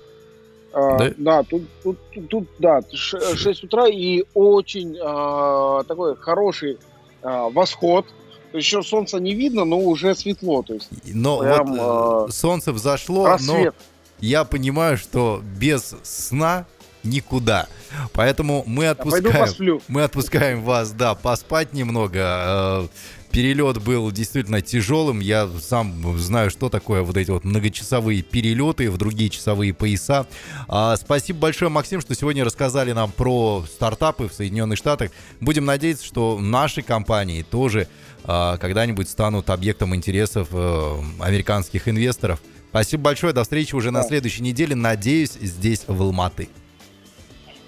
[0.74, 1.14] А, да?
[1.18, 6.78] да, тут, тут, тут, тут да, 6 утра и очень а, такой хороший
[7.22, 8.06] а, восход.
[8.54, 10.64] Еще солнца не видно, но уже светло.
[10.64, 13.50] То есть но прям, вот а, солнце взошло, рассвет.
[13.50, 13.74] но
[14.20, 16.66] я понимаю, что без сна
[17.04, 17.68] никуда.
[18.14, 22.88] Поэтому мы отпускаем, мы отпускаем вас, да, поспать немного.
[23.38, 25.20] Перелет был действительно тяжелым.
[25.20, 30.26] Я сам знаю, что такое вот эти вот многочасовые перелеты в другие часовые пояса.
[30.68, 35.12] А, спасибо большое, Максим, что сегодня рассказали нам про стартапы в Соединенных Штатах.
[35.40, 37.88] Будем надеяться, что наши компании тоже
[38.24, 42.42] а, когда-нибудь станут объектом интересов а, американских инвесторов.
[42.72, 43.34] Спасибо большое.
[43.34, 44.74] До встречи уже на следующей неделе.
[44.74, 46.50] Надеюсь, здесь в Алматы.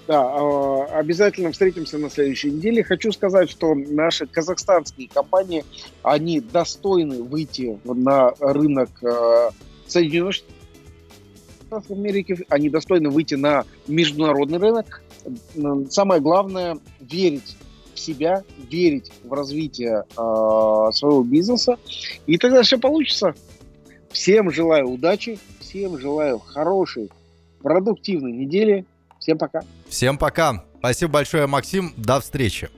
[0.09, 2.83] Да, а, обязательно встретимся на следующей неделе.
[2.83, 5.63] Хочу сказать, что наши казахстанские компании,
[6.01, 9.51] они достойны выйти на рынок а,
[9.85, 10.37] Соединенных
[11.67, 15.03] Штатов Америки, они достойны выйти на международный рынок.
[15.91, 17.55] Самое главное– верить
[17.93, 21.77] в себя, верить в развитие э, своего бизнеса,
[22.25, 23.35] и тогда все получится.
[24.09, 27.11] Всем желаю удачи, всем желаю хорошей,
[27.61, 28.85] продуктивной недели.
[29.19, 29.61] Всем пока.
[29.87, 30.63] Всем пока.
[30.79, 31.93] Спасибо большое, Максим.
[31.97, 32.69] До встречи.